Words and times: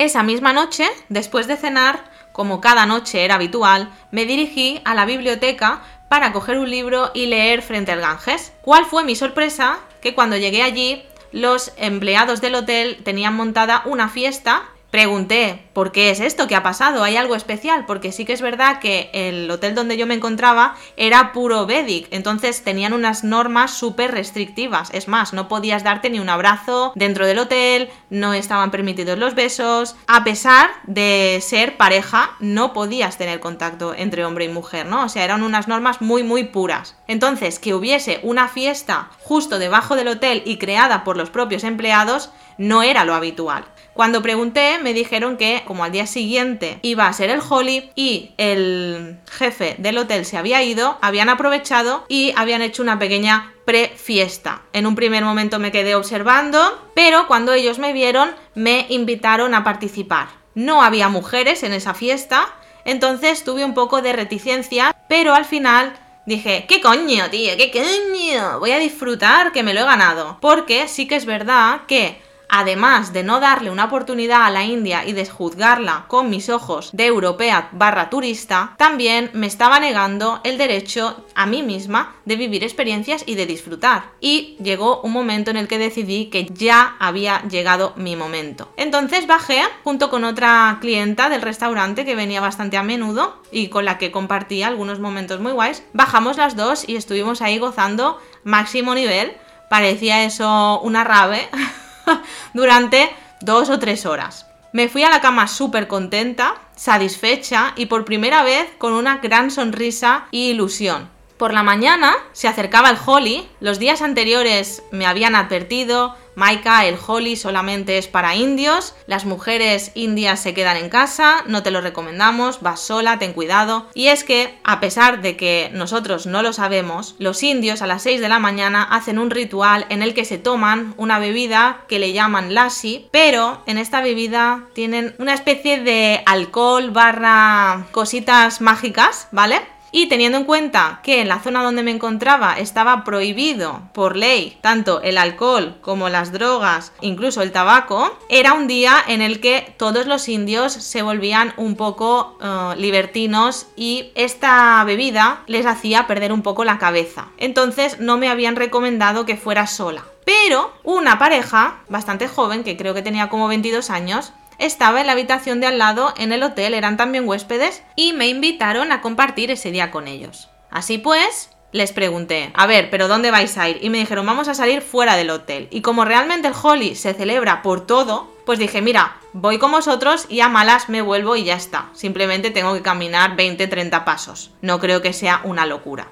Esa 0.00 0.22
misma 0.22 0.54
noche, 0.54 0.88
después 1.10 1.46
de 1.46 1.58
cenar, 1.58 2.02
como 2.32 2.62
cada 2.62 2.86
noche 2.86 3.22
era 3.22 3.34
habitual, 3.34 3.90
me 4.10 4.24
dirigí 4.24 4.80
a 4.86 4.94
la 4.94 5.04
biblioteca 5.04 5.82
para 6.08 6.32
coger 6.32 6.58
un 6.58 6.70
libro 6.70 7.10
y 7.12 7.26
leer 7.26 7.60
frente 7.60 7.92
al 7.92 8.00
Ganges. 8.00 8.54
¿Cuál 8.62 8.86
fue 8.86 9.04
mi 9.04 9.14
sorpresa? 9.14 9.78
Que 10.00 10.14
cuando 10.14 10.38
llegué 10.38 10.62
allí, 10.62 11.04
los 11.32 11.74
empleados 11.76 12.40
del 12.40 12.54
hotel 12.54 13.02
tenían 13.04 13.34
montada 13.34 13.82
una 13.84 14.08
fiesta 14.08 14.62
Pregunté, 14.90 15.68
¿por 15.72 15.92
qué 15.92 16.10
es 16.10 16.18
esto? 16.18 16.48
¿Qué 16.48 16.56
ha 16.56 16.64
pasado? 16.64 17.04
¿Hay 17.04 17.16
algo 17.16 17.36
especial? 17.36 17.86
Porque 17.86 18.10
sí 18.10 18.24
que 18.24 18.32
es 18.32 18.42
verdad 18.42 18.80
que 18.80 19.08
el 19.12 19.48
hotel 19.48 19.76
donde 19.76 19.96
yo 19.96 20.04
me 20.04 20.14
encontraba 20.14 20.74
era 20.96 21.32
puro 21.32 21.64
Vedic, 21.64 22.08
entonces 22.10 22.64
tenían 22.64 22.92
unas 22.92 23.22
normas 23.22 23.72
súper 23.72 24.10
restrictivas. 24.10 24.90
Es 24.92 25.06
más, 25.06 25.32
no 25.32 25.46
podías 25.46 25.84
darte 25.84 26.10
ni 26.10 26.18
un 26.18 26.28
abrazo 26.28 26.92
dentro 26.96 27.24
del 27.26 27.38
hotel, 27.38 27.88
no 28.10 28.34
estaban 28.34 28.72
permitidos 28.72 29.16
los 29.16 29.36
besos. 29.36 29.94
A 30.08 30.24
pesar 30.24 30.70
de 30.88 31.38
ser 31.40 31.76
pareja, 31.76 32.32
no 32.40 32.72
podías 32.72 33.16
tener 33.16 33.38
contacto 33.38 33.94
entre 33.94 34.24
hombre 34.24 34.46
y 34.46 34.48
mujer, 34.48 34.86
¿no? 34.86 35.04
O 35.04 35.08
sea, 35.08 35.24
eran 35.24 35.44
unas 35.44 35.68
normas 35.68 36.00
muy, 36.00 36.24
muy 36.24 36.44
puras. 36.44 36.96
Entonces, 37.06 37.60
que 37.60 37.74
hubiese 37.74 38.18
una 38.24 38.48
fiesta 38.48 39.10
justo 39.22 39.60
debajo 39.60 39.94
del 39.94 40.08
hotel 40.08 40.42
y 40.44 40.58
creada 40.58 41.04
por 41.04 41.16
los 41.16 41.30
propios 41.30 41.62
empleados, 41.62 42.30
no 42.60 42.82
era 42.82 43.06
lo 43.06 43.14
habitual. 43.14 43.64
Cuando 43.94 44.20
pregunté, 44.20 44.78
me 44.82 44.92
dijeron 44.92 45.38
que 45.38 45.62
como 45.66 45.82
al 45.82 45.92
día 45.92 46.06
siguiente 46.06 46.78
iba 46.82 47.06
a 47.06 47.12
ser 47.12 47.30
el 47.30 47.40
Holly 47.46 47.90
y 47.94 48.32
el 48.36 49.18
jefe 49.30 49.76
del 49.78 49.96
hotel 49.96 50.26
se 50.26 50.36
había 50.36 50.62
ido, 50.62 50.98
habían 51.00 51.30
aprovechado 51.30 52.04
y 52.06 52.34
habían 52.36 52.60
hecho 52.60 52.82
una 52.82 52.98
pequeña 52.98 53.54
pre-fiesta. 53.64 54.60
En 54.74 54.86
un 54.86 54.94
primer 54.94 55.24
momento 55.24 55.58
me 55.58 55.72
quedé 55.72 55.94
observando, 55.94 56.86
pero 56.94 57.26
cuando 57.26 57.54
ellos 57.54 57.78
me 57.78 57.94
vieron, 57.94 58.30
me 58.54 58.84
invitaron 58.90 59.54
a 59.54 59.64
participar. 59.64 60.28
No 60.54 60.82
había 60.82 61.08
mujeres 61.08 61.62
en 61.62 61.72
esa 61.72 61.94
fiesta, 61.94 62.46
entonces 62.84 63.42
tuve 63.42 63.64
un 63.64 63.72
poco 63.72 64.02
de 64.02 64.12
reticencia, 64.12 64.94
pero 65.08 65.34
al 65.34 65.46
final 65.46 65.94
dije, 66.26 66.66
¿qué 66.68 66.82
coño, 66.82 67.30
tío? 67.30 67.56
¿Qué 67.56 67.70
coño? 67.70 68.60
Voy 68.60 68.72
a 68.72 68.78
disfrutar 68.78 69.50
que 69.50 69.62
me 69.62 69.72
lo 69.72 69.80
he 69.80 69.84
ganado. 69.84 70.36
Porque 70.40 70.88
sí 70.88 71.08
que 71.08 71.16
es 71.16 71.24
verdad 71.24 71.82
que 71.86 72.20
además 72.50 73.12
de 73.12 73.22
no 73.22 73.40
darle 73.40 73.70
una 73.70 73.84
oportunidad 73.86 74.42
a 74.44 74.50
la 74.50 74.64
India 74.64 75.04
y 75.04 75.12
de 75.12 75.26
juzgarla 75.26 76.04
con 76.08 76.28
mis 76.28 76.48
ojos 76.48 76.90
de 76.92 77.06
europea 77.06 77.68
barra 77.72 78.10
turista, 78.10 78.74
también 78.76 79.30
me 79.32 79.46
estaba 79.46 79.80
negando 79.80 80.40
el 80.44 80.58
derecho 80.58 81.24
a 81.34 81.46
mí 81.46 81.62
misma 81.62 82.14
de 82.24 82.36
vivir 82.36 82.64
experiencias 82.64 83.22
y 83.26 83.34
de 83.34 83.46
disfrutar. 83.46 84.10
Y 84.20 84.56
llegó 84.62 85.00
un 85.02 85.12
momento 85.12 85.50
en 85.50 85.56
el 85.56 85.68
que 85.68 85.78
decidí 85.78 86.26
que 86.26 86.46
ya 86.46 86.96
había 86.98 87.42
llegado 87.48 87.92
mi 87.96 88.16
momento. 88.16 88.72
Entonces 88.76 89.26
bajé 89.26 89.62
junto 89.84 90.10
con 90.10 90.24
otra 90.24 90.78
clienta 90.80 91.28
del 91.28 91.42
restaurante 91.42 92.04
que 92.04 92.14
venía 92.14 92.40
bastante 92.40 92.76
a 92.76 92.82
menudo 92.82 93.40
y 93.52 93.68
con 93.68 93.84
la 93.84 93.98
que 93.98 94.10
compartía 94.10 94.68
algunos 94.68 94.98
momentos 94.98 95.40
muy 95.40 95.52
guays. 95.52 95.82
Bajamos 95.92 96.36
las 96.36 96.56
dos 96.56 96.88
y 96.88 96.96
estuvimos 96.96 97.42
ahí 97.42 97.58
gozando 97.58 98.18
máximo 98.44 98.94
nivel. 98.94 99.32
Parecía 99.68 100.24
eso 100.24 100.80
una 100.80 101.04
rave. 101.04 101.48
durante 102.54 103.14
dos 103.40 103.70
o 103.70 103.78
tres 103.78 104.06
horas. 104.06 104.46
Me 104.72 104.88
fui 104.88 105.02
a 105.02 105.10
la 105.10 105.20
cama 105.20 105.48
súper 105.48 105.88
contenta, 105.88 106.54
satisfecha 106.76 107.72
y 107.76 107.86
por 107.86 108.04
primera 108.04 108.44
vez 108.44 108.68
con 108.78 108.92
una 108.92 109.18
gran 109.18 109.50
sonrisa 109.50 110.26
y 110.30 110.50
ilusión. 110.50 111.08
Por 111.40 111.52
la 111.54 111.62
mañana 111.62 112.14
se 112.32 112.48
acercaba 112.48 112.90
el 112.90 112.98
Holly, 113.04 113.48
los 113.60 113.78
días 113.78 114.02
anteriores 114.02 114.82
me 114.92 115.06
habían 115.06 115.34
advertido, 115.34 116.14
Maika, 116.34 116.86
el 116.86 116.96
Holly 117.04 117.36
solamente 117.36 117.98
es 117.98 118.08
para 118.08 118.34
indios, 118.34 118.94
las 119.06 119.24
mujeres 119.24 119.92
indias 119.94 120.40
se 120.40 120.54
quedan 120.54 120.76
en 120.76 120.88
casa, 120.88 121.44
no 121.46 121.62
te 121.62 121.70
lo 121.70 121.80
recomendamos, 121.80 122.60
vas 122.60 122.80
sola, 122.80 123.18
ten 123.18 123.32
cuidado. 123.32 123.86
Y 123.94 124.08
es 124.08 124.24
que, 124.24 124.58
a 124.64 124.80
pesar 124.80 125.22
de 125.22 125.36
que 125.36 125.70
nosotros 125.72 126.26
no 126.26 126.42
lo 126.42 126.52
sabemos, 126.52 127.14
los 127.18 127.42
indios 127.42 127.82
a 127.82 127.86
las 127.86 128.02
6 128.02 128.20
de 128.20 128.28
la 128.28 128.38
mañana 128.38 128.82
hacen 128.82 129.18
un 129.18 129.30
ritual 129.30 129.86
en 129.88 130.02
el 130.02 130.14
que 130.14 130.24
se 130.24 130.38
toman 130.38 130.94
una 130.96 131.18
bebida 131.18 131.84
que 131.88 131.98
le 131.98 132.12
llaman 132.12 132.54
lassi, 132.54 133.08
pero 133.10 133.62
en 133.66 133.78
esta 133.78 134.00
bebida 134.00 134.68
tienen 134.74 135.14
una 135.18 135.34
especie 135.34 135.80
de 135.80 136.22
alcohol 136.26 136.90
barra 136.90 137.86
cositas 137.92 138.60
mágicas, 138.60 139.28
¿vale? 139.32 139.60
Y 139.92 140.08
teniendo 140.08 140.38
en 140.38 140.44
cuenta 140.44 141.00
que 141.02 141.20
en 141.20 141.28
la 141.28 141.40
zona 141.40 141.62
donde 141.62 141.82
me 141.82 141.90
encontraba 141.90 142.58
estaba 142.58 143.04
prohibido 143.04 143.82
por 143.92 144.16
ley 144.16 144.56
tanto 144.60 145.00
el 145.02 145.18
alcohol 145.18 145.76
como 145.80 146.08
las 146.08 146.32
drogas, 146.32 146.92
incluso 147.00 147.42
el 147.42 147.52
tabaco, 147.52 148.16
era 148.28 148.52
un 148.52 148.68
día 148.68 148.96
en 149.06 149.20
el 149.22 149.40
que 149.40 149.74
todos 149.76 150.06
los 150.06 150.28
indios 150.28 150.72
se 150.72 151.02
volvían 151.02 151.52
un 151.56 151.76
poco 151.76 152.38
eh, 152.40 152.74
libertinos 152.76 153.66
y 153.76 154.12
esta 154.14 154.82
bebida 154.84 155.42
les 155.46 155.66
hacía 155.66 156.06
perder 156.06 156.32
un 156.32 156.42
poco 156.42 156.64
la 156.64 156.78
cabeza. 156.78 157.28
Entonces 157.38 157.98
no 158.00 158.18
me 158.18 158.28
habían 158.28 158.56
recomendado 158.56 159.26
que 159.26 159.36
fuera 159.36 159.66
sola. 159.66 160.04
Pero 160.24 160.72
una 160.84 161.18
pareja 161.18 161.80
bastante 161.88 162.28
joven, 162.28 162.62
que 162.62 162.76
creo 162.76 162.94
que 162.94 163.02
tenía 163.02 163.28
como 163.28 163.48
22 163.48 163.90
años, 163.90 164.32
estaba 164.60 165.00
en 165.00 165.06
la 165.06 165.12
habitación 165.12 165.60
de 165.60 165.66
al 165.66 165.78
lado 165.78 166.14
en 166.16 166.32
el 166.32 166.42
hotel, 166.42 166.74
eran 166.74 166.96
también 166.96 167.26
huéspedes 167.26 167.82
y 167.96 168.12
me 168.12 168.28
invitaron 168.28 168.92
a 168.92 169.00
compartir 169.00 169.50
ese 169.50 169.72
día 169.72 169.90
con 169.90 170.06
ellos. 170.06 170.48
Así 170.70 170.98
pues, 170.98 171.50
les 171.72 171.92
pregunté, 171.92 172.50
a 172.54 172.66
ver, 172.66 172.90
pero 172.90 173.08
¿dónde 173.08 173.30
vais 173.30 173.56
a 173.58 173.68
ir? 173.68 173.78
Y 173.80 173.90
me 173.90 173.98
dijeron, 173.98 174.26
vamos 174.26 174.48
a 174.48 174.54
salir 174.54 174.82
fuera 174.82 175.16
del 175.16 175.30
hotel. 175.30 175.68
Y 175.70 175.80
como 175.80 176.04
realmente 176.04 176.48
el 176.48 176.54
Holly 176.60 176.94
se 176.94 177.14
celebra 177.14 177.62
por 177.62 177.86
todo, 177.86 178.32
pues 178.44 178.58
dije, 178.58 178.82
mira, 178.82 179.16
voy 179.32 179.58
con 179.58 179.70
vosotros 179.70 180.26
y 180.28 180.40
a 180.40 180.48
malas 180.48 180.88
me 180.88 181.02
vuelvo 181.02 181.36
y 181.36 181.44
ya 181.44 181.54
está. 181.54 181.88
Simplemente 181.94 182.50
tengo 182.50 182.74
que 182.74 182.82
caminar 182.82 183.36
20-30 183.36 184.04
pasos. 184.04 184.50
No 184.60 184.80
creo 184.80 185.02
que 185.02 185.12
sea 185.12 185.40
una 185.44 185.66
locura. 185.66 186.08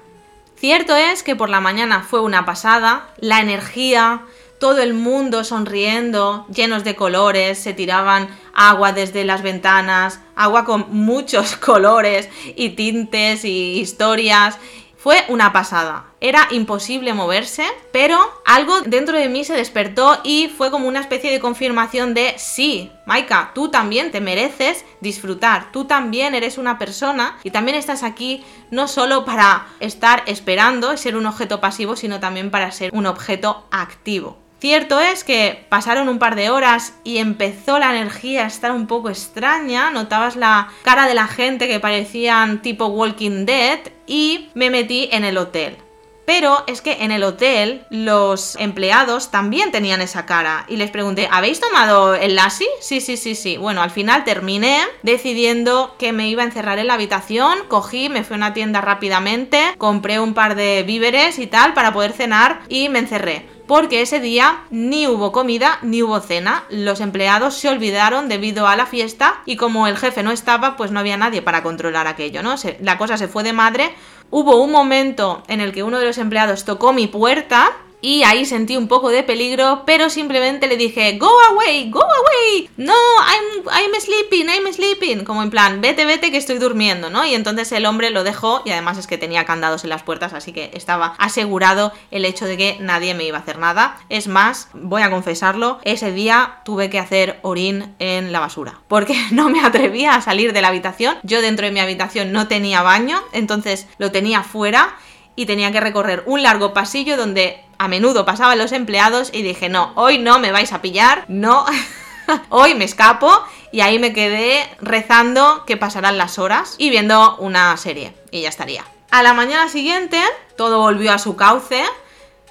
Cierto 0.55 0.95
es 0.95 1.23
que 1.23 1.35
por 1.35 1.49
la 1.49 1.61
mañana 1.61 2.01
fue 2.01 2.19
una 2.19 2.45
pasada, 2.45 3.07
la 3.17 3.39
energía, 3.39 4.23
todo 4.59 4.81
el 4.81 4.93
mundo 4.93 5.43
sonriendo, 5.43 6.45
llenos 6.53 6.83
de 6.83 6.95
colores, 6.95 7.57
se 7.57 7.73
tiraban 7.73 8.29
agua 8.53 8.91
desde 8.91 9.23
las 9.23 9.41
ventanas, 9.41 10.19
agua 10.35 10.65
con 10.65 10.87
muchos 10.91 11.55
colores 11.55 12.29
y 12.55 12.69
tintes 12.69 13.45
y 13.45 13.79
historias. 13.79 14.57
Fue 14.97 15.23
una 15.29 15.53
pasada. 15.53 16.07
Era 16.19 16.49
imposible 16.51 17.13
moverse, 17.13 17.63
pero 17.93 18.19
algo 18.45 18.81
dentro 18.81 19.17
de 19.17 19.29
mí 19.29 19.45
se 19.45 19.53
despertó 19.53 20.19
y 20.25 20.49
fue 20.49 20.71
como 20.71 20.89
una 20.89 20.99
especie 20.99 21.31
de 21.31 21.39
confirmación 21.39 22.13
de 22.13 22.33
sí, 22.37 22.91
Maika, 23.05 23.51
tú 23.55 23.69
también 23.71 24.11
te 24.11 24.19
mereces 24.19 24.83
disfrutar, 24.99 25.71
tú 25.71 25.85
también 25.85 26.35
eres 26.35 26.57
una 26.57 26.77
persona 26.77 27.39
y 27.45 27.51
también 27.51 27.77
estás 27.77 28.03
aquí 28.03 28.43
no 28.71 28.89
solo 28.89 29.23
para 29.23 29.67
estar 29.79 30.23
esperando 30.25 30.93
y 30.93 30.97
ser 30.97 31.15
un 31.15 31.27
objeto 31.27 31.61
pasivo, 31.61 31.95
sino 31.95 32.19
también 32.19 32.51
para 32.51 32.69
ser 32.73 32.89
un 32.93 33.05
objeto 33.05 33.65
activo. 33.71 34.48
Cierto 34.59 34.99
es 34.99 35.23
que 35.23 35.65
pasaron 35.69 36.09
un 36.09 36.19
par 36.19 36.35
de 36.35 36.49
horas 36.49 36.93
y 37.05 37.19
empezó 37.19 37.79
la 37.79 37.91
energía 37.91 38.43
a 38.43 38.47
estar 38.47 38.73
un 38.73 38.87
poco 38.87 39.09
extraña, 39.09 39.89
notabas 39.89 40.35
la 40.35 40.67
cara 40.83 41.07
de 41.07 41.13
la 41.13 41.27
gente 41.27 41.67
que 41.69 41.79
parecían 41.79 42.61
tipo 42.61 42.87
Walking 42.87 43.45
Dead 43.45 43.79
y 44.05 44.49
me 44.55 44.69
metí 44.69 45.07
en 45.13 45.23
el 45.23 45.37
hotel. 45.37 45.77
Pero 46.25 46.63
es 46.67 46.81
que 46.81 47.03
en 47.03 47.11
el 47.11 47.23
hotel 47.23 47.87
los 47.89 48.55
empleados 48.57 49.31
también 49.31 49.71
tenían 49.71 49.99
esa 50.01 50.27
cara. 50.27 50.65
Y 50.67 50.75
les 50.75 50.91
pregunté, 50.91 51.27
¿habéis 51.31 51.59
tomado 51.59 52.13
el 52.13 52.35
lassi? 52.35 52.67
Sí, 52.81 53.01
sí, 53.01 53.17
sí, 53.17 53.33
sí. 53.33 53.57
Bueno, 53.57 53.81
al 53.81 53.89
final 53.89 54.25
terminé 54.25 54.81
decidiendo 55.01 55.95
que 55.97 56.11
me 56.11 56.29
iba 56.29 56.43
a 56.43 56.45
encerrar 56.45 56.77
en 56.77 56.85
la 56.85 56.93
habitación. 56.93 57.57
Cogí, 57.67 58.09
me 58.09 58.23
fui 58.23 58.35
a 58.35 58.37
una 58.37 58.53
tienda 58.53 58.79
rápidamente, 58.79 59.59
compré 59.79 60.19
un 60.19 60.35
par 60.35 60.53
de 60.53 60.83
víveres 60.83 61.39
y 61.39 61.47
tal 61.47 61.73
para 61.73 61.93
poder 61.93 62.11
cenar 62.11 62.61
y 62.69 62.89
me 62.89 62.99
encerré 62.99 63.58
porque 63.69 64.01
ese 64.01 64.19
día 64.19 64.63
ni 64.71 65.05
hubo 65.05 65.31
comida 65.31 65.77
ni 65.83 66.01
hubo 66.01 66.19
cena. 66.21 66.63
Los 66.71 67.01
empleados 67.01 67.53
se 67.53 67.69
olvidaron 67.69 68.27
debido 68.27 68.67
a 68.67 68.75
la 68.75 68.87
fiesta 68.87 69.43
y 69.45 69.57
como 69.57 69.85
el 69.85 69.95
jefe 69.95 70.23
no 70.23 70.31
estaba, 70.31 70.75
pues 70.75 70.89
no 70.89 70.99
había 70.99 71.17
nadie 71.17 71.43
para 71.43 71.61
controlar 71.61 72.07
aquello, 72.07 72.41
¿no? 72.41 72.55
la 72.81 72.97
cosa 72.97 73.15
se 73.15 73.27
fue 73.27 73.43
de 73.43 73.53
madre. 73.53 73.93
Hubo 74.31 74.59
un 74.59 74.71
momento 74.71 75.43
en 75.47 75.61
el 75.61 75.71
que 75.71 75.83
uno 75.83 75.99
de 75.99 76.07
los 76.07 76.17
empleados 76.17 76.65
tocó 76.65 76.93
mi 76.93 77.05
puerta 77.05 77.77
y 78.01 78.23
ahí 78.23 78.45
sentí 78.45 78.77
un 78.77 78.87
poco 78.87 79.09
de 79.09 79.23
peligro, 79.23 79.83
pero 79.85 80.09
simplemente 80.09 80.67
le 80.67 80.77
dije, 80.77 81.17
go 81.17 81.31
away, 81.51 81.89
go 81.89 82.01
away, 82.01 82.69
no, 82.77 82.93
I'm, 82.93 83.65
I'm 83.67 83.99
sleeping, 83.99 84.47
I'm 84.47 84.73
sleeping, 84.73 85.25
como 85.25 85.43
en 85.43 85.49
plan, 85.49 85.81
vete, 85.81 86.05
vete 86.05 86.31
que 86.31 86.37
estoy 86.37 86.59
durmiendo, 86.59 87.09
¿no? 87.09 87.25
Y 87.25 87.33
entonces 87.33 87.71
el 87.71 87.85
hombre 87.85 88.09
lo 88.09 88.23
dejó 88.23 88.61
y 88.65 88.71
además 88.71 88.97
es 88.97 89.07
que 89.07 89.17
tenía 89.17 89.45
candados 89.45 89.83
en 89.83 89.89
las 89.89 90.03
puertas, 90.03 90.33
así 90.33 90.53
que 90.53 90.71
estaba 90.73 91.15
asegurado 91.17 91.91
el 92.11 92.25
hecho 92.25 92.45
de 92.45 92.57
que 92.57 92.77
nadie 92.79 93.13
me 93.13 93.25
iba 93.25 93.37
a 93.37 93.41
hacer 93.41 93.57
nada. 93.57 93.97
Es 94.09 94.27
más, 94.27 94.69
voy 94.73 95.01
a 95.01 95.09
confesarlo, 95.09 95.79
ese 95.83 96.11
día 96.11 96.61
tuve 96.63 96.89
que 96.89 96.99
hacer 96.99 97.39
orín 97.41 97.95
en 97.99 98.31
la 98.31 98.39
basura, 98.39 98.79
porque 98.87 99.15
no 99.31 99.49
me 99.49 99.61
atrevía 99.61 100.15
a 100.15 100.21
salir 100.21 100.53
de 100.53 100.61
la 100.61 100.69
habitación, 100.69 101.17
yo 101.23 101.41
dentro 101.41 101.65
de 101.65 101.71
mi 101.71 101.79
habitación 101.79 102.31
no 102.31 102.47
tenía 102.47 102.81
baño, 102.81 103.21
entonces 103.33 103.87
lo 103.97 104.11
tenía 104.11 104.43
fuera 104.43 104.95
y 105.35 105.45
tenía 105.45 105.71
que 105.71 105.79
recorrer 105.79 106.23
un 106.25 106.43
largo 106.43 106.73
pasillo 106.73 107.17
donde 107.17 107.63
a 107.77 107.87
menudo 107.87 108.25
pasaban 108.25 108.57
los 108.57 108.71
empleados 108.71 109.29
y 109.33 109.41
dije, 109.41 109.69
no, 109.69 109.93
hoy 109.95 110.17
no 110.17 110.39
me 110.39 110.51
vais 110.51 110.73
a 110.73 110.81
pillar, 110.81 111.25
no, 111.27 111.65
hoy 112.49 112.75
me 112.75 112.85
escapo 112.85 113.31
y 113.71 113.81
ahí 113.81 113.99
me 113.99 114.13
quedé 114.13 114.67
rezando 114.81 115.63
que 115.65 115.77
pasarán 115.77 116.17
las 116.17 116.39
horas 116.39 116.75
y 116.77 116.89
viendo 116.89 117.37
una 117.37 117.75
serie 117.77 118.13
y 118.31 118.41
ya 118.41 118.49
estaría. 118.49 118.83
A 119.11 119.23
la 119.23 119.33
mañana 119.33 119.69
siguiente 119.69 120.21
todo 120.55 120.79
volvió 120.79 121.11
a 121.11 121.17
su 121.19 121.35
cauce. 121.35 121.83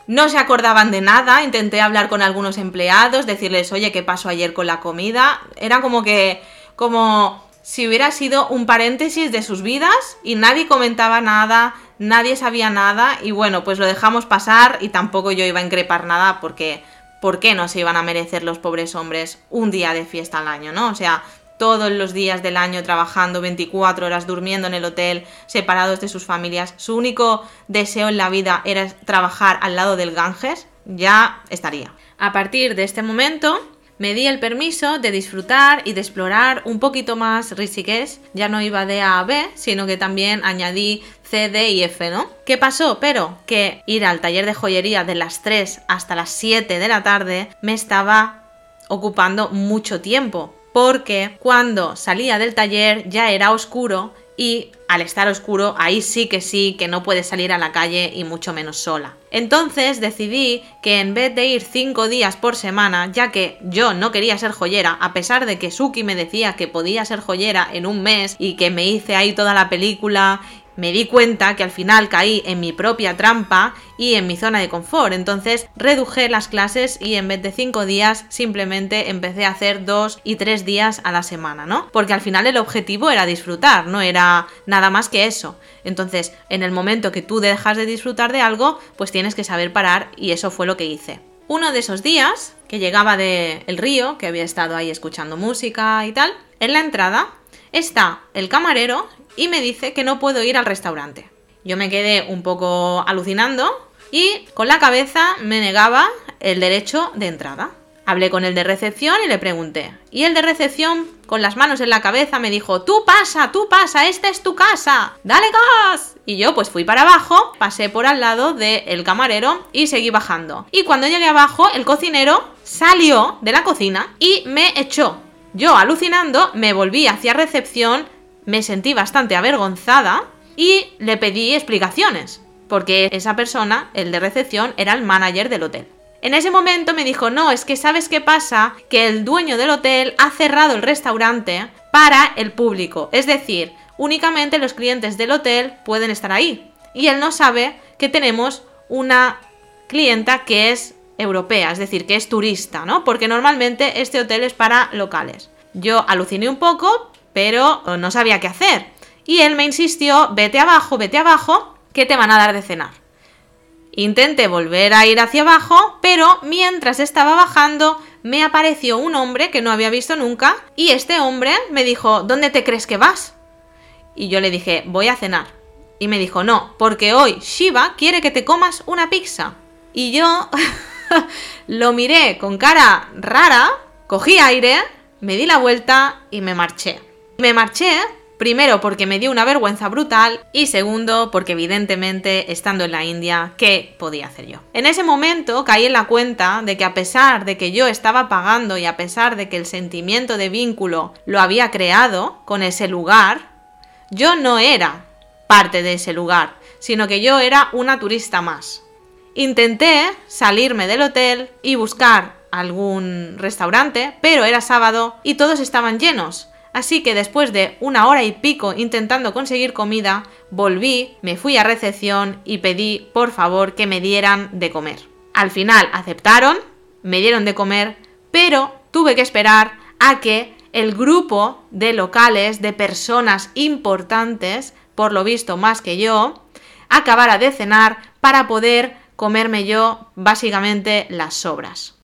No 0.07 0.31
se 0.31 0.39
acordaban 0.39 0.91
de 0.91 1.03
nada, 1.03 1.43
intenté 1.43 1.83
hablar 1.83 2.09
con 2.09 2.23
algunos 2.23 2.57
empleados, 2.57 3.27
decirles, 3.27 3.71
oye, 3.73 3.93
¿qué 3.93 4.03
pasó 4.03 4.31
ayer 4.31 4.55
con 4.55 4.67
la 4.67 4.81
comida? 4.81 5.43
Era 5.57 5.83
como 5.83 6.03
que, 6.03 6.43
como 6.77 7.45
si 7.63 7.87
hubiera 7.87 8.11
sido 8.11 8.49
un 8.49 8.65
paréntesis 8.65 9.31
de 9.31 9.43
sus 9.43 9.61
vidas 9.61 10.17
y 10.23 10.35
nadie 10.35 10.67
comentaba 10.67 11.21
nada, 11.21 11.75
nadie 11.99 12.37
sabía 12.37 12.71
nada 12.71 13.19
y 13.23 13.31
bueno, 13.31 13.65
pues 13.65 13.79
lo 13.79 13.87
dejamos 13.87 14.27
pasar 14.27 14.79
y 14.81 14.89
tampoco 14.89 15.33
yo 15.33 15.45
iba 15.45 15.61
a 15.61 15.65
increpar 15.65 16.05
nada 16.05 16.41
porque 16.41 16.83
¿por 17.21 17.41
qué 17.41 17.55
no 17.55 17.69
se 17.69 17.81
iban 17.81 17.97
a 17.97 18.03
merecer 18.03 18.43
los 18.43 18.59
pobres 18.59 18.95
hombres 18.95 19.43
un 19.51 19.71
día 19.71 19.93
de 19.93 20.05
fiesta 20.05 20.39
al 20.39 20.49
año, 20.49 20.73
no? 20.73 20.89
O 20.89 20.95
sea, 20.95 21.23
todos 21.59 21.91
los 21.91 22.13
días 22.13 22.43
del 22.43 22.57
año 22.57 22.83
trabajando 22.83 23.41
24 23.41 24.07
horas, 24.07 24.27
durmiendo 24.27 24.69
en 24.69 24.75
el 24.75 24.85
hotel, 24.85 25.27
separados 25.47 26.01
de 26.01 26.09
sus 26.09 26.25
familias, 26.25 26.75
su 26.77 26.97
único 26.97 27.45
deseo 27.67 28.09
en 28.09 28.17
la 28.17 28.31
vida 28.31 28.63
era 28.65 28.89
trabajar 28.89 29.59
al 29.63 29.75
lado 29.75 29.97
del 29.97 30.13
Ganges, 30.13 30.69
ya 30.85 31.43
estaría. 31.51 31.93
A 32.17 32.33
partir 32.33 32.75
de 32.75 32.85
este 32.85 33.03
momento, 33.03 33.61
me 33.99 34.15
di 34.15 34.27
el 34.27 34.39
permiso 34.39 34.99
de 34.99 35.11
disfrutar 35.11 35.83
y 35.85 35.93
de 35.93 36.01
explorar 36.01 36.63
un 36.65 36.79
poquito 36.79 37.17
más 37.17 37.57
Rishikesh. 37.57 38.19
Ya 38.33 38.49
no 38.49 38.63
iba 38.63 38.87
de 38.87 39.01
A 39.01 39.19
a 39.19 39.25
B, 39.25 39.49
sino 39.55 39.87
que 39.87 39.97
también 39.97 40.45
añadí 40.45 41.03
C, 41.23 41.49
D 41.49 41.71
y 41.71 41.83
F, 41.83 42.11
¿no? 42.11 42.31
¿Qué 42.47 42.57
pasó? 42.59 42.99
Pero 43.01 43.39
que 43.47 43.83
ir 43.87 44.05
al 44.05 44.21
taller 44.21 44.47
de 44.47 44.55
joyería 44.55 45.05
de 45.05 45.15
las 45.15 45.43
3 45.43 45.83
hasta 45.89 46.15
las 46.15 46.31
7 46.31 46.79
de 46.79 46.89
la 46.89 47.03
tarde 47.03 47.49
me 47.61 47.75
estaba 47.75 48.45
ocupando 48.89 49.51
mucho 49.51 50.01
tiempo. 50.01 50.55
Porque 50.73 51.37
cuando 51.41 51.97
salía 51.97 52.39
del 52.39 52.55
taller 52.55 53.09
ya 53.09 53.33
era 53.33 53.51
oscuro 53.51 54.15
y 54.39 54.71
al 54.87 55.03
estar 55.03 55.27
oscuro, 55.29 55.75
ahí 55.79 56.01
sí 56.01 56.29
que 56.29 56.41
sí, 56.41 56.77
que 56.79 56.87
no 56.87 57.03
puedes 57.03 57.27
salir 57.27 57.53
a 57.53 57.59
la 57.59 57.73
calle 57.73 58.13
y 58.15 58.23
mucho 58.23 58.55
menos 58.55 58.79
sola. 58.79 59.17
Entonces 59.33 60.01
decidí 60.01 60.63
que 60.81 61.01
en 61.01 61.13
vez 61.13 61.35
de 61.35 61.47
ir 61.47 61.61
cinco 61.61 62.09
días 62.09 62.37
por 62.37 62.55
semana, 62.55 63.11
ya 63.13 63.33
que 63.33 63.59
yo 63.65 63.93
no 63.93 64.13
quería 64.13 64.39
ser 64.39 64.53
joyera, 64.53 64.97
a 65.01 65.13
pesar 65.13 65.45
de 65.45 65.59
que 65.59 65.73
Suki 65.73 66.05
me 66.05 66.15
decía 66.15 66.55
que 66.55 66.69
podía 66.69 67.05
ser 67.05 67.21
joyera 67.21 67.69
en 67.71 67.85
un 67.85 68.03
mes 68.03 68.37
y 68.39 68.55
que 68.55 68.71
me 68.71 68.87
hice 68.87 69.17
ahí 69.17 69.33
toda 69.33 69.53
la 69.55 69.69
película 69.69 70.41
me 70.79 70.93
di 70.93 71.07
cuenta 71.07 71.57
que 71.57 71.65
al 71.65 71.73
final 71.73 72.09
caí 72.09 72.41
en 72.47 72.61
mi 72.61 72.73
propia 72.73 73.17
trampa 73.17 73.75
y 73.99 74.15
en 74.15 74.29
mi 74.29 74.37
zona 74.37 74.61
de 74.61 74.69
confort. 74.69 75.13
Entonces 75.13 75.67
reduje 75.75 76.29
las 76.29 76.47
clases 76.47 76.99
y 77.03 77.17
en 77.17 77.27
vez 77.27 77.43
de 77.43 77.51
cinco 77.51 77.85
días 77.85 78.25
simplemente 78.29 79.11
empecé 79.11 79.45
a 79.45 79.51
hacer 79.51 79.85
dos 79.85 80.21
y 80.23 80.37
tres 80.37 80.65
días 80.65 81.01
a 81.03 81.11
la 81.11 81.25
semana, 81.25 81.67
¿no? 81.67 81.89
Porque 81.93 82.13
al 82.13 82.21
final 82.21 82.47
el 82.47 82.57
objetivo 82.57 83.11
era 83.11 83.27
disfrutar, 83.27 83.89
no 83.89 84.01
era 84.01 84.47
nada 84.67 84.89
más 84.89 85.09
que 85.09 85.27
eso. 85.27 85.59
Entonces, 85.83 86.33
en 86.49 86.63
el 86.63 86.71
momento 86.71 87.11
que 87.11 87.23
tú 87.23 87.41
dejas 87.41 87.77
de 87.77 87.85
disfrutar 87.85 88.33
de 88.33 88.41
algo, 88.41 88.79
pues 88.95 89.11
tienes 89.11 89.35
que 89.35 89.43
saber 89.43 89.73
parar 89.73 90.13
y 90.17 90.31
eso 90.31 90.53
fue 90.53 90.67
lo 90.67 90.77
que 90.77 90.87
hice. 90.87 91.19
Uno 91.49 91.73
de 91.73 91.81
esos 91.81 92.05
días, 92.05 92.55
que 92.69 92.79
llegaba 92.79 93.17
del 93.17 93.65
el 93.67 93.79
río, 93.79 94.17
que 94.17 94.29
había 94.29 94.45
estado 94.45 94.77
ahí 94.77 94.91
escuchando 94.91 95.37
música 95.37 96.07
y 96.07 96.13
tal, 96.13 96.33
en 96.61 96.73
la 96.73 96.81
entrada 96.81 97.38
está 97.73 98.21
el 98.35 98.49
camarero 98.49 99.09
y 99.37 99.49
me 99.49 99.61
dice 99.61 99.93
que 99.93 100.05
no 100.05 100.19
puedo 100.19 100.43
ir 100.43 100.57
al 100.57 100.67
restaurante. 100.67 101.31
Yo 101.65 101.77
me 101.77 101.91
quedé 101.91 102.27
un 102.29 102.43
poco 102.43 103.05
alucinando 103.07 103.71
y 104.11 104.47
con 104.55 104.69
la 104.69 104.79
cabeza 104.79 105.37
me 105.41 105.61
negaba 105.61 106.09
el 106.41 106.61
derecho 106.61 107.11
de 107.15 107.27
entrada. 107.27 107.71
Hablé 108.07 108.31
con 108.31 108.47
el 108.47 108.55
de 108.55 108.65
recepción 108.65 109.17
y 109.23 109.29
le 109.29 109.39
pregunté. 109.39 109.95
Y 110.11 110.25
el 110.25 110.33
de 110.33 110.41
recepción, 110.41 111.07
con 111.27 111.43
las 111.43 111.59
manos 111.59 111.83
en 111.83 111.91
la 111.91 112.01
cabeza, 112.01 112.39
me 112.39 112.49
dijo, 112.49 112.81
tú 112.81 113.05
pasa, 113.05 113.53
tú 113.53 113.69
pasa, 113.69 114.09
esta 114.09 114.31
es 114.31 114.43
tu 114.43 114.55
casa, 114.55 115.13
dale 115.25 115.47
gas. 115.51 116.15
Y 116.25 116.39
yo 116.39 116.55
pues 116.55 116.71
fui 116.71 116.85
para 116.85 117.03
abajo, 117.03 117.53
pasé 117.59 117.91
por 117.91 118.07
al 118.07 118.21
lado 118.21 118.55
del 118.55 119.05
camarero 119.05 119.63
y 119.73 119.89
seguí 119.89 120.09
bajando. 120.09 120.67
Y 120.71 120.85
cuando 120.85 121.07
llegué 121.07 121.27
abajo, 121.27 121.69
el 121.75 121.85
cocinero 121.85 122.43
salió 122.65 123.37
de 123.43 123.53
la 123.53 123.63
cocina 123.63 124.15
y 124.19 124.43
me 124.47 124.73
echó. 124.81 125.21
Yo, 125.55 125.77
alucinando, 125.77 126.51
me 126.55 126.73
volví 126.73 127.07
hacia 127.07 127.33
recepción, 127.33 128.07
me 128.45 128.63
sentí 128.63 128.95
bastante 128.95 129.35
avergonzada 129.35 130.25
y 130.57 130.87
le 130.99 131.17
pedí 131.17 131.55
explicaciones, 131.55 132.43
porque 132.69 133.09
esa 133.13 133.35
persona, 133.35 133.91
el 133.95 134.13
de 134.13 134.21
recepción, 134.21 134.75
era 134.77 134.93
el 134.93 135.03
manager 135.03 135.49
del 135.49 135.63
hotel. 135.63 135.87
En 136.21 136.35
ese 136.35 136.51
momento 136.51 136.95
me 136.95 137.05
dijo, 137.05 137.31
no, 137.31 137.51
es 137.51 137.65
que 137.65 137.77
sabes 137.77 138.09
qué 138.09 138.21
pasa, 138.21 138.75
que 138.91 139.07
el 139.07 139.25
dueño 139.25 139.57
del 139.57 139.71
hotel 139.71 140.15
ha 140.19 140.31
cerrado 140.31 140.75
el 140.75 140.83
restaurante 140.83 141.69
para 141.93 142.33
el 142.37 142.53
público, 142.53 143.09
es 143.13 143.27
decir, 143.27 143.73
únicamente 143.97 144.59
los 144.59 144.75
clientes 144.75 145.17
del 145.17 145.31
hotel 145.31 145.75
pueden 145.85 146.11
estar 146.11 146.33
ahí. 146.33 146.71
Y 146.93 147.07
él 147.07 147.21
no 147.21 147.33
sabe 147.33 147.79
que 147.99 148.09
tenemos 148.09 148.63
una 148.89 149.41
clienta 149.87 150.45
que 150.45 150.73
es 150.73 150.95
europea, 151.19 151.73
es 151.73 151.79
decir, 151.79 152.07
que 152.07 152.17
es 152.17 152.29
turista, 152.29 152.85
¿no? 152.87 153.05
Porque 153.05 153.29
normalmente 153.29 154.01
este 154.01 154.21
hotel 154.21 154.45
es 154.45 154.55
para 154.55 154.89
locales. 154.93 155.51
Yo 155.75 156.05
aluciné 156.09 156.49
un 156.49 156.57
poco, 156.57 157.13
pero 157.33 157.83
eh, 157.87 157.99
no 157.99 158.11
sabía 158.11 158.41
qué 158.41 158.47
hacer. 158.47 158.87
Y 159.27 159.41
él 159.41 159.57
me 159.57 159.65
insistió, 159.65 160.31
vete 160.33 160.59
abajo, 160.59 160.97
vete 160.97 161.19
abajo, 161.19 161.75
que 161.93 162.07
te 162.07 162.17
van 162.17 162.31
a 162.31 162.39
dar 162.39 162.55
de 162.55 162.63
cenar. 162.63 162.93
Intenté 163.93 164.47
volver 164.47 164.95
a 164.95 165.07
ir 165.07 165.19
hacia 165.19 165.43
abajo, 165.43 165.99
pero 166.01 166.39
mientras 166.43 167.01
estaba 167.01 167.35
bajando 167.35 168.01
me 168.23 168.45
apareció 168.45 168.99
un 168.99 169.15
hombre 169.15 169.51
que 169.51 169.63
no 169.63 169.71
había 169.71 169.91
visto 169.91 170.15
nunca 170.17 170.57
y 170.77 170.91
este 170.91 171.21
hombre 171.21 171.53
me 171.71 171.85
dijo, 171.85 172.23
¿dónde 172.23 172.51
te 172.51 172.65
crees 172.65 172.87
que 172.87 172.97
vas? 172.97 173.35
Y 174.15 174.29
yo 174.29 174.41
le 174.41 174.51
dije, 174.51 174.85
voy 174.87 175.09
a 175.09 175.17
cenar. 175.17 175.47
Y 175.99 176.09
me 176.09 176.19
dijo, 176.19 176.45
no, 176.45 176.75
porque 176.79 177.13
hoy 177.13 177.39
Shiva 177.41 177.95
quiere 177.97 178.21
que 178.21 178.31
te 178.31 178.45
comas 178.45 178.83
una 178.87 179.11
pizza. 179.11 179.55
Y 179.93 180.13
yo 180.13 180.49
lo 181.67 181.93
miré 181.93 182.39
con 182.39 182.59
cara 182.59 183.09
rara, 183.15 183.71
cogí 184.07 184.39
aire, 184.39 184.77
me 185.21 185.37
di 185.37 185.47
la 185.47 185.59
vuelta 185.59 186.21
y 186.31 186.41
me 186.41 186.55
marché. 186.55 187.01
Me 187.39 187.53
marché 187.53 188.01
Primero 188.39 188.81
porque 188.81 189.05
me 189.05 189.19
dio 189.19 189.33
una 189.33 189.45
vergüenza 189.45 189.89
brutal 189.89 190.39
y 190.53 190.69
segundo 190.69 191.33
porque 191.33 191.53
evidentemente 191.53 192.53
estando 192.53 192.85
en 192.85 192.93
la 192.93 193.05
India, 193.05 193.55
¿qué 193.57 193.97
podía 193.99 194.29
hacer 194.29 194.47
yo? 194.47 194.61
En 194.73 194.87
ese 194.87 195.03
momento 195.03 195.65
caí 195.65 195.87
en 195.87 195.93
la 195.93 196.05
cuenta 196.07 196.63
de 196.65 196.77
que 196.77 196.85
a 196.85 196.95
pesar 196.95 197.45
de 197.45 197.59
que 197.59 197.73
yo 197.73 197.89
estaba 197.89 198.29
pagando 198.29 198.79
y 198.79 198.87
a 198.87 198.97
pesar 198.97 199.35
de 199.35 199.49
que 199.49 199.57
el 199.57 199.67
sentimiento 199.67 200.39
de 200.39 200.51
vínculo 200.51 201.15
lo 201.27 201.41
había 201.41 201.73
creado 201.73 202.41
con 202.45 202.63
ese 202.63 202.87
lugar, 202.87 203.51
yo 204.11 204.37
no 204.37 204.61
era 204.61 205.07
parte 205.49 205.83
de 205.83 205.95
ese 205.95 206.13
lugar, 206.13 206.55
sino 206.79 207.09
que 207.09 207.21
yo 207.21 207.41
era 207.41 207.71
una 207.73 207.99
turista 207.99 208.41
más. 208.41 208.85
Intenté 209.35 210.03
salirme 210.27 210.87
del 210.87 211.03
hotel 211.03 211.51
y 211.63 211.75
buscar 211.75 212.39
algún 212.51 213.37
restaurante, 213.39 214.15
pero 214.21 214.45
era 214.45 214.61
sábado 214.61 215.17
y 215.23 215.35
todos 215.35 215.61
estaban 215.61 215.99
llenos. 215.99 216.49
Así 216.73 217.03
que 217.03 217.15
después 217.15 217.53
de 217.53 217.77
una 217.81 218.07
hora 218.07 218.23
y 218.25 218.33
pico 218.33 218.75
intentando 218.75 219.33
conseguir 219.33 219.73
comida, 219.73 220.25
volví, 220.51 221.17
me 221.23 221.37
fui 221.37 221.57
a 221.57 221.65
recepción 221.65 222.41
y 222.45 222.59
pedí 222.59 223.09
por 223.13 223.33
favor 223.33 223.75
que 223.75 223.87
me 223.87 224.01
dieran 224.01 224.51
de 224.53 224.71
comer. 224.71 225.01
Al 225.35 225.51
final 225.51 225.89
aceptaron, 225.93 226.59
me 227.03 227.21
dieron 227.21 227.45
de 227.45 227.55
comer, 227.55 227.97
pero 228.31 228.73
tuve 228.91 229.15
que 229.15 229.23
esperar 229.23 229.79
a 229.99 230.21
que 230.21 230.55
el 230.73 230.95
grupo 230.95 231.65
de 231.71 231.93
locales, 231.93 232.61
de 232.61 232.73
personas 232.73 233.51
importantes, 233.55 234.75
por 234.95 235.13
lo 235.13 235.25
visto 235.25 235.57
más 235.57 235.81
que 235.81 235.97
yo, 235.97 236.45
acabara 236.89 237.39
de 237.39 237.53
cenar 237.53 237.99
para 238.21 238.47
poder 238.47 238.97
comerme 239.19 239.65
yo 239.65 240.07
básicamente 240.15 241.09
las 241.11 241.35
sobras. 241.35 241.97